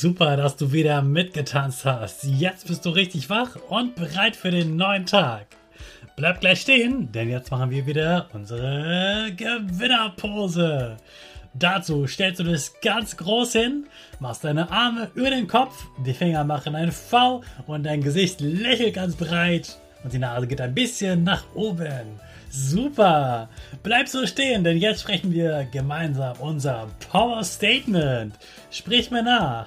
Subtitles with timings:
[0.00, 2.22] Super, dass du wieder mitgetanzt hast.
[2.22, 5.48] Jetzt bist du richtig wach und bereit für den neuen Tag.
[6.14, 10.98] Bleib gleich stehen, denn jetzt machen wir wieder unsere Gewinnerpose.
[11.52, 13.86] Dazu stellst du dich ganz groß hin,
[14.20, 18.94] machst deine Arme über den Kopf, die Finger machen ein V und dein Gesicht lächelt
[18.94, 22.20] ganz breit und die Nase geht ein bisschen nach oben.
[22.50, 23.48] Super!
[23.82, 28.34] Bleib so stehen, denn jetzt sprechen wir gemeinsam unser Power Statement.
[28.70, 29.66] Sprich mir nach.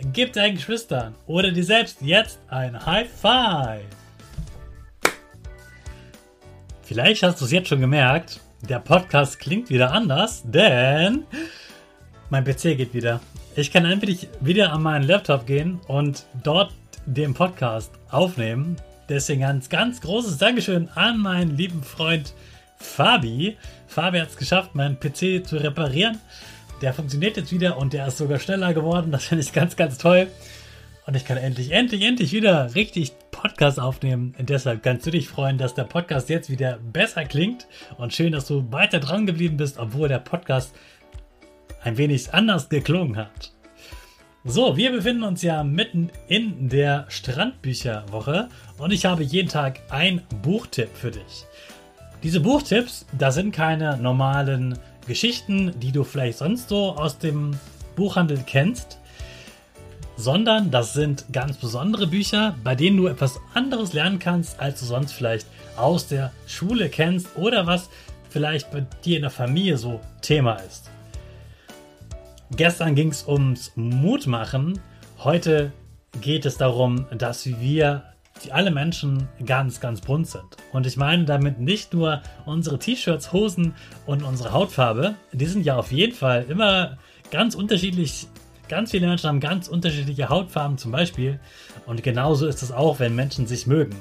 [0.00, 3.82] Gib deinen Geschwistern oder dir selbst jetzt ein High Five.
[6.82, 11.24] Vielleicht hast du es jetzt schon gemerkt, der Podcast klingt wieder anders, denn
[12.30, 13.20] mein PC geht wieder.
[13.56, 14.08] Ich kann einfach
[14.40, 16.72] wieder an meinen Laptop gehen und dort
[17.04, 18.76] den Podcast aufnehmen.
[19.08, 22.34] Deswegen ganz, ganz großes Dankeschön an meinen lieben Freund
[22.76, 23.56] Fabi.
[23.88, 26.20] Fabi hat es geschafft, meinen PC zu reparieren.
[26.80, 29.10] Der funktioniert jetzt wieder und der ist sogar schneller geworden.
[29.10, 30.28] Das finde ich ganz, ganz toll.
[31.06, 34.34] Und ich kann endlich, endlich, endlich wieder richtig Podcast aufnehmen.
[34.38, 37.66] Und deshalb kannst du dich freuen, dass der Podcast jetzt wieder besser klingt.
[37.96, 40.74] Und schön, dass du weiter dran geblieben bist, obwohl der Podcast
[41.82, 43.52] ein wenig anders geklungen hat.
[44.44, 50.22] So, wir befinden uns ja mitten in der Strandbücherwoche und ich habe jeden Tag ein
[50.42, 51.44] Buchtipp für dich.
[52.22, 54.78] Diese Buchtipps, da sind keine normalen
[55.08, 57.58] Geschichten, die du vielleicht sonst so aus dem
[57.96, 58.98] Buchhandel kennst,
[60.16, 64.86] sondern das sind ganz besondere Bücher, bei denen du etwas anderes lernen kannst, als du
[64.86, 65.46] sonst vielleicht
[65.76, 67.88] aus der Schule kennst oder was
[68.30, 70.90] vielleicht bei dir in der Familie so Thema ist.
[72.50, 74.80] Gestern ging es ums Mutmachen,
[75.18, 75.72] heute
[76.20, 78.04] geht es darum, dass wir
[78.44, 80.56] die alle Menschen ganz, ganz bunt sind.
[80.72, 83.74] Und ich meine damit nicht nur unsere T-Shirts, Hosen
[84.06, 85.14] und unsere Hautfarbe.
[85.32, 86.98] Die sind ja auf jeden Fall immer
[87.30, 88.28] ganz unterschiedlich.
[88.68, 91.40] Ganz viele Menschen haben ganz unterschiedliche Hautfarben zum Beispiel.
[91.86, 93.96] Und genauso ist es auch, wenn Menschen sich mögen.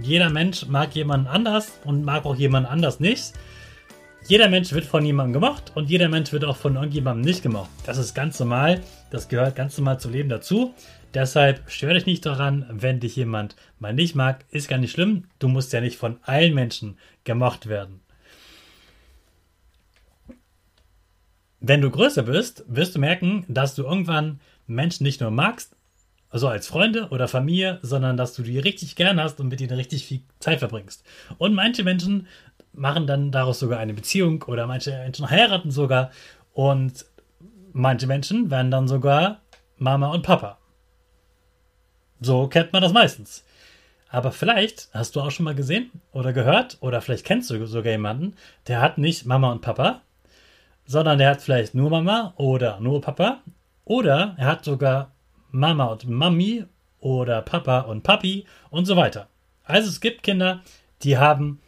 [0.00, 3.32] Jeder Mensch mag jemanden anders und mag auch jemanden anders nicht.
[4.28, 7.70] Jeder Mensch wird von jemandem gemocht und jeder Mensch wird auch von irgendjemandem nicht gemocht.
[7.86, 8.80] Das ist ganz normal.
[9.10, 10.74] Das gehört ganz normal zu Leben dazu.
[11.14, 15.24] Deshalb stör dich nicht daran, wenn dich jemand mal nicht mag, ist gar nicht schlimm.
[15.38, 18.00] Du musst ja nicht von allen Menschen gemocht werden.
[21.60, 25.76] Wenn du größer bist, wirst du merken, dass du irgendwann Menschen nicht nur magst,
[26.28, 29.76] also als Freunde oder Familie, sondern dass du die richtig gern hast und mit ihnen
[29.76, 31.04] richtig viel Zeit verbringst.
[31.36, 32.26] Und manche Menschen
[32.72, 36.10] machen dann daraus sogar eine Beziehung oder manche Menschen heiraten sogar
[36.54, 37.04] und
[37.72, 39.42] manche Menschen werden dann sogar
[39.76, 40.58] Mama und Papa.
[42.22, 43.44] So kennt man das meistens.
[44.08, 47.92] Aber vielleicht hast du auch schon mal gesehen oder gehört oder vielleicht kennst du sogar
[47.92, 48.36] jemanden,
[48.68, 50.02] der hat nicht Mama und Papa,
[50.86, 53.40] sondern der hat vielleicht nur Mama oder nur Papa
[53.84, 55.10] oder er hat sogar
[55.50, 56.66] Mama und Mami
[57.00, 59.28] oder Papa und Papi und so weiter.
[59.64, 60.60] Also es gibt Kinder,
[61.02, 61.60] die haben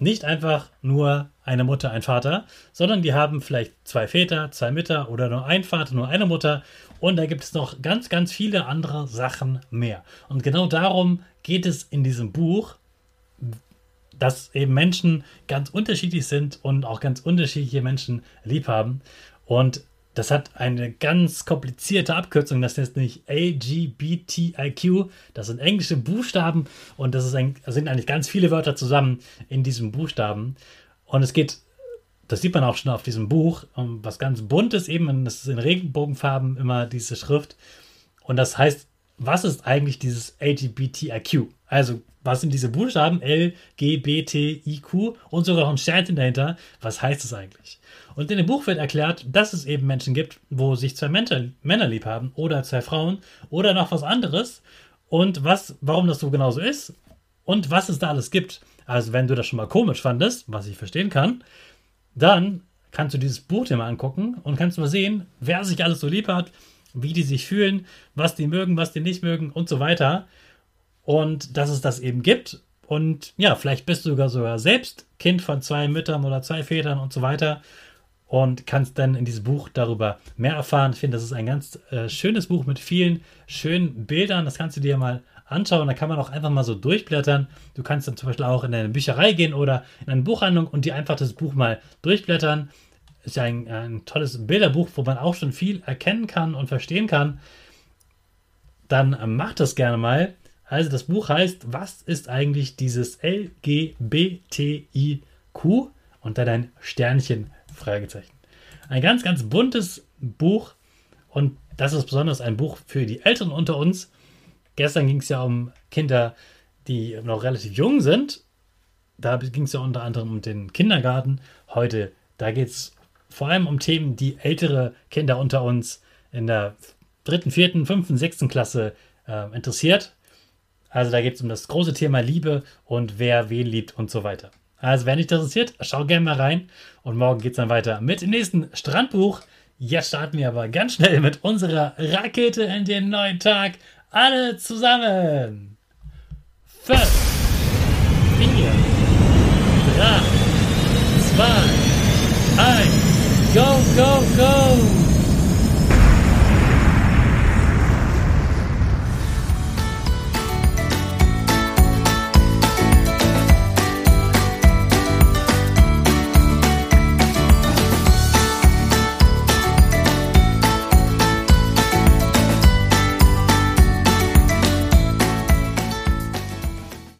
[0.00, 5.10] nicht einfach nur eine Mutter, ein Vater, sondern die haben vielleicht zwei Väter, zwei Mütter
[5.10, 6.62] oder nur ein Vater, nur eine Mutter.
[7.00, 10.04] Und da gibt es noch ganz, ganz viele andere Sachen mehr.
[10.28, 12.76] Und genau darum geht es in diesem Buch,
[14.18, 19.00] dass eben Menschen ganz unterschiedlich sind und auch ganz unterschiedliche Menschen lieb haben.
[19.46, 19.82] Und
[20.18, 26.64] das hat eine ganz komplizierte Abkürzung, das heißt nicht AGBTIQ, das sind englische Buchstaben
[26.96, 30.56] und das, ein, sind eigentlich ganz viele Wörter zusammen in diesem Buchstaben.
[31.06, 31.58] Und es geht,
[32.26, 35.48] das sieht man auch schon auf diesem Buch, um was ganz buntes eben, das ist
[35.48, 37.56] in Regenbogenfarben immer diese Schrift.
[38.24, 38.88] Und das heißt,
[39.18, 41.48] was ist eigentlich dieses AGBTIQ?
[41.66, 43.22] Also, was sind diese Buchstaben?
[43.22, 46.56] L, G, B, T, I, Q und sogar noch ein Sternchen dahinter.
[46.80, 47.80] Was heißt es eigentlich?
[48.16, 51.86] Und in dem Buch wird erklärt, dass es eben Menschen gibt, wo sich zwei Männer
[51.86, 53.18] lieb haben oder zwei Frauen
[53.50, 54.62] oder noch was anderes
[55.08, 56.92] und was, warum das so genauso ist
[57.44, 58.60] und was es da alles gibt.
[58.86, 61.44] Also wenn du das schon mal komisch fandest, was ich verstehen kann,
[62.14, 66.00] dann kannst du dieses Buch dir mal angucken und kannst mal sehen, wer sich alles
[66.00, 66.50] so lieb hat,
[67.02, 70.26] wie die sich fühlen, was die mögen, was die nicht mögen und so weiter.
[71.02, 72.60] Und dass es das eben gibt.
[72.86, 76.98] Und ja, vielleicht bist du sogar, sogar selbst Kind von zwei Müttern oder zwei Vätern
[76.98, 77.62] und so weiter
[78.28, 80.92] und kannst dann in diesem Buch darüber mehr erfahren.
[80.92, 84.44] Ich finde, das ist ein ganz äh, schönes Buch mit vielen schönen Bildern.
[84.44, 85.88] Das kannst du dir mal anschauen.
[85.88, 87.48] Da kann man auch einfach mal so durchblättern.
[87.74, 90.84] Du kannst dann zum Beispiel auch in eine Bücherei gehen oder in eine Buchhandlung und
[90.84, 92.68] dir einfach das Buch mal durchblättern.
[93.28, 97.06] Ist ja ein, ein tolles Bilderbuch, wo man auch schon viel erkennen kann und verstehen
[97.06, 97.40] kann.
[98.88, 100.32] Dann äh, mach das gerne mal.
[100.64, 104.80] Also das Buch heißt, was ist eigentlich dieses LGBTIQ?
[106.20, 108.32] Und dann ein Sternchen Fragezeichen.
[108.88, 110.72] Ein ganz, ganz buntes Buch
[111.28, 114.10] und das ist besonders ein Buch für die Älteren unter uns.
[114.74, 116.34] Gestern ging es ja um Kinder,
[116.86, 118.40] die noch relativ jung sind.
[119.18, 121.42] Da ging es ja unter anderem um den Kindergarten.
[121.68, 122.92] Heute, da geht es
[123.28, 126.02] vor allem um Themen, die ältere Kinder unter uns
[126.32, 126.76] in der
[127.24, 128.94] dritten, vierten, fünften, sechsten Klasse
[129.26, 130.14] äh, interessiert.
[130.90, 134.24] Also da geht es um das große Thema Liebe und wer wen liebt und so
[134.24, 134.50] weiter.
[134.80, 136.70] Also, wer nicht interessiert, schau gerne mal rein.
[137.02, 139.40] Und morgen geht es dann weiter mit dem nächsten Strandbuch.
[139.78, 143.72] Jetzt starten wir aber ganz schnell mit unserer Rakete in den neuen Tag.
[144.10, 145.76] Alle zusammen.
[146.64, 147.47] Fünf,